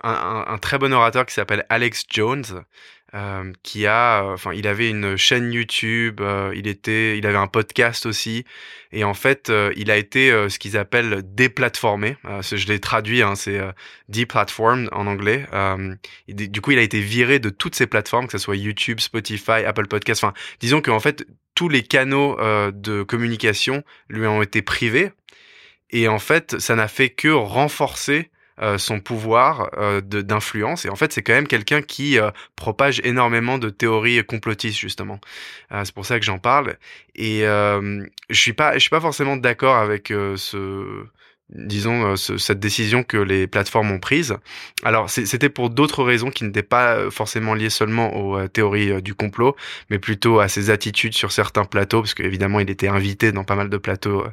un, 0.02 0.44
un, 0.46 0.58
très 0.58 0.78
bon 0.78 0.92
orateur 0.92 1.24
qui 1.24 1.32
s'appelle 1.32 1.64
Alex 1.70 2.04
Jones, 2.10 2.64
euh, 3.14 3.52
qui 3.62 3.86
a, 3.86 4.24
enfin, 4.24 4.52
il 4.54 4.66
avait 4.66 4.90
une 4.90 5.16
chaîne 5.16 5.52
YouTube, 5.52 6.20
euh, 6.20 6.52
il 6.56 6.66
était, 6.66 7.16
il 7.16 7.24
avait 7.28 7.38
un 7.38 7.46
podcast 7.46 8.06
aussi, 8.06 8.44
et 8.90 9.04
en 9.04 9.14
fait, 9.14 9.50
euh, 9.50 9.72
il 9.76 9.92
a 9.92 9.96
été 9.96 10.30
ce 10.48 10.58
qu'ils 10.58 10.76
appellent 10.76 11.22
déplatformé. 11.22 12.16
je 12.42 12.66
l'ai 12.66 12.80
traduit, 12.80 13.22
hein, 13.22 13.36
c'est 13.36 13.60
deplatformed 14.08 14.88
en 14.90 15.06
anglais. 15.06 15.46
du 16.28 16.60
coup, 16.60 16.72
il 16.72 16.78
a 16.78 16.82
été 16.82 17.00
viré 17.00 17.38
de 17.38 17.50
toutes 17.50 17.76
ces 17.76 17.86
plateformes, 17.86 18.26
que 18.26 18.32
ce 18.32 18.38
soit 18.38 18.56
YouTube, 18.56 18.98
Spotify, 18.98 19.64
Apple 19.64 19.86
Podcast. 19.86 20.24
Enfin, 20.24 20.34
disons 20.58 20.80
qu'en 20.80 21.00
fait, 21.00 21.24
tous 21.54 21.68
les 21.68 21.84
canaux 21.84 22.36
de 22.72 23.04
communication 23.04 23.84
lui 24.08 24.26
ont 24.26 24.42
été 24.42 24.60
privés. 24.60 25.12
Et 25.90 26.08
en 26.08 26.18
fait, 26.18 26.58
ça 26.58 26.74
n'a 26.74 26.88
fait 26.88 27.10
que 27.10 27.28
renforcer 27.28 28.30
euh, 28.62 28.78
son 28.78 29.00
pouvoir 29.00 29.70
euh, 29.78 30.00
d'influence. 30.00 30.84
Et 30.84 30.88
en 30.88 30.94
fait, 30.94 31.12
c'est 31.12 31.22
quand 31.22 31.32
même 31.32 31.48
quelqu'un 31.48 31.82
qui 31.82 32.20
euh, 32.20 32.30
propage 32.54 33.00
énormément 33.02 33.58
de 33.58 33.68
théories 33.68 34.24
complotistes 34.24 34.78
justement. 34.78 35.18
c'est 35.70 35.92
pour 35.92 36.06
ça 36.06 36.20
que 36.20 36.24
j'en 36.24 36.38
parle. 36.38 36.76
Et 37.16 37.40
je 37.40 38.06
suis 38.30 38.52
pas, 38.52 38.74
je 38.74 38.78
suis 38.78 38.90
pas 38.90 39.00
forcément 39.00 39.36
d'accord 39.36 39.76
avec 39.76 40.08
ce 40.08 41.04
disons, 41.50 42.12
euh, 42.12 42.16
cette 42.16 42.58
décision 42.58 43.02
que 43.02 43.16
les 43.16 43.46
plateformes 43.46 43.90
ont 43.90 43.98
prise. 43.98 44.36
Alors, 44.82 45.10
c'était 45.10 45.48
pour 45.48 45.70
d'autres 45.70 46.02
raisons 46.02 46.30
qui 46.30 46.44
n'étaient 46.44 46.62
pas 46.62 46.96
euh, 46.96 47.10
forcément 47.10 47.54
liées 47.54 47.70
seulement 47.70 48.16
aux 48.16 48.38
euh, 48.38 48.48
théories 48.48 49.02
du 49.02 49.14
complot, 49.14 49.54
mais 49.90 49.98
plutôt 49.98 50.40
à 50.40 50.48
ses 50.48 50.70
attitudes 50.70 51.14
sur 51.14 51.32
certains 51.32 51.64
plateaux, 51.64 52.00
parce 52.00 52.14
qu'évidemment, 52.14 52.60
il 52.60 52.70
était 52.70 52.88
invité 52.88 53.32
dans 53.32 53.44
pas 53.44 53.56
mal 53.56 53.68
de 53.68 53.76
plateaux, 53.76 54.24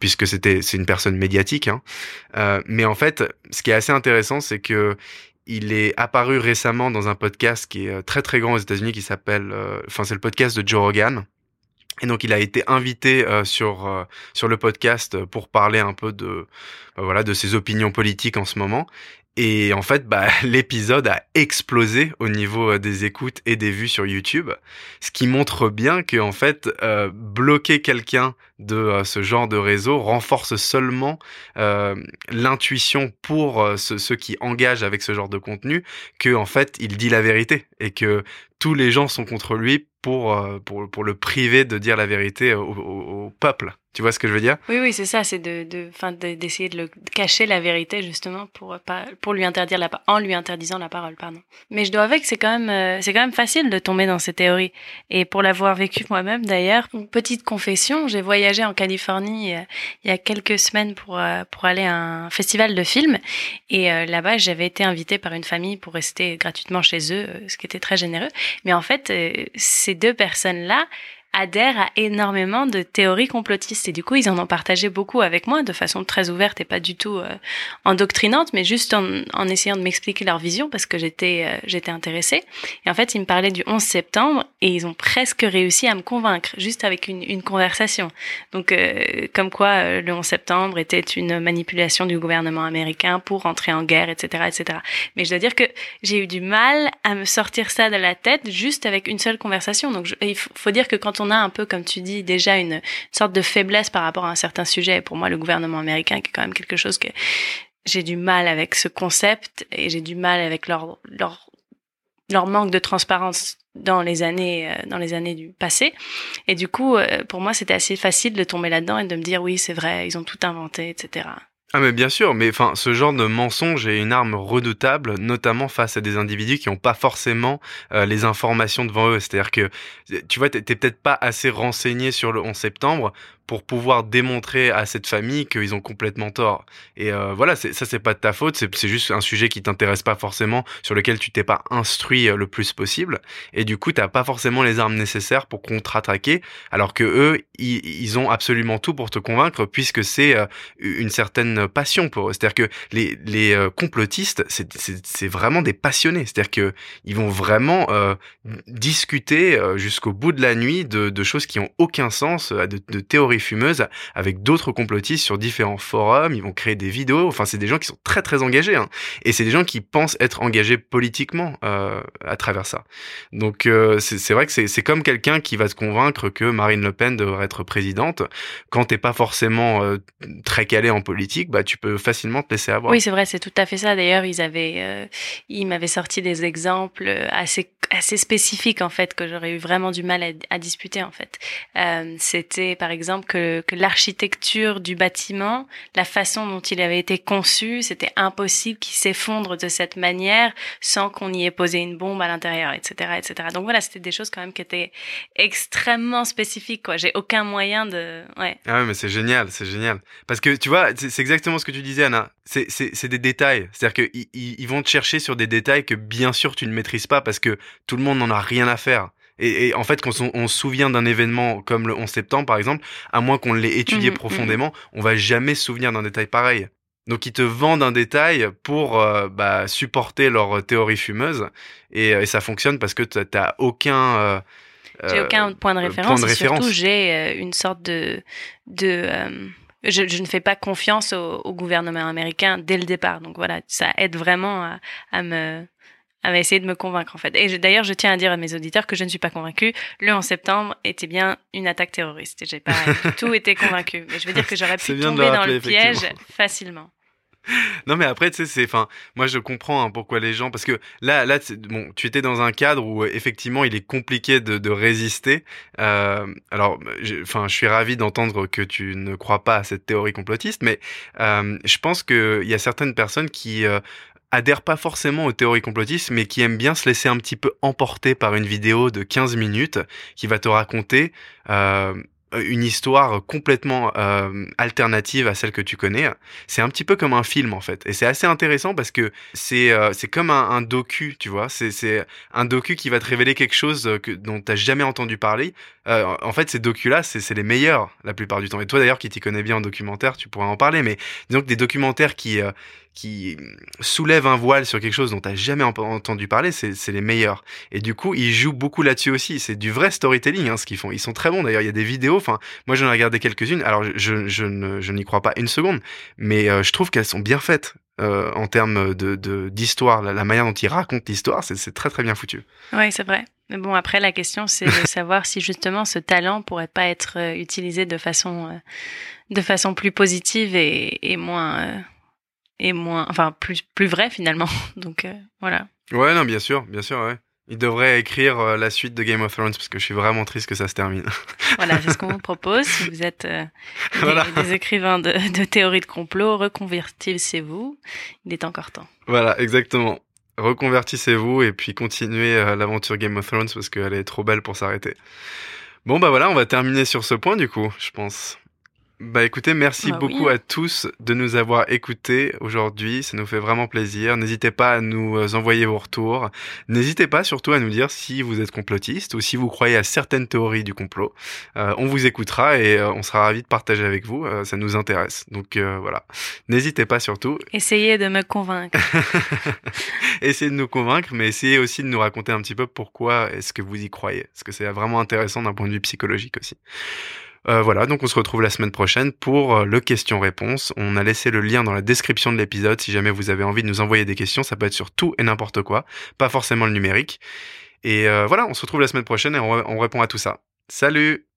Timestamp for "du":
73.92-74.02, 76.80-76.96, 83.50-83.62, 92.06-92.18, 96.26-96.40, 108.02-108.16, 110.00-110.14, 115.34-115.48, 116.54-116.68, 143.64-143.78, 189.90-190.02, 194.80-194.96, 253.04-253.12, 298.40-298.48, 307.78-307.94, 309.54-309.70, 357.36-357.48, 370.64-370.74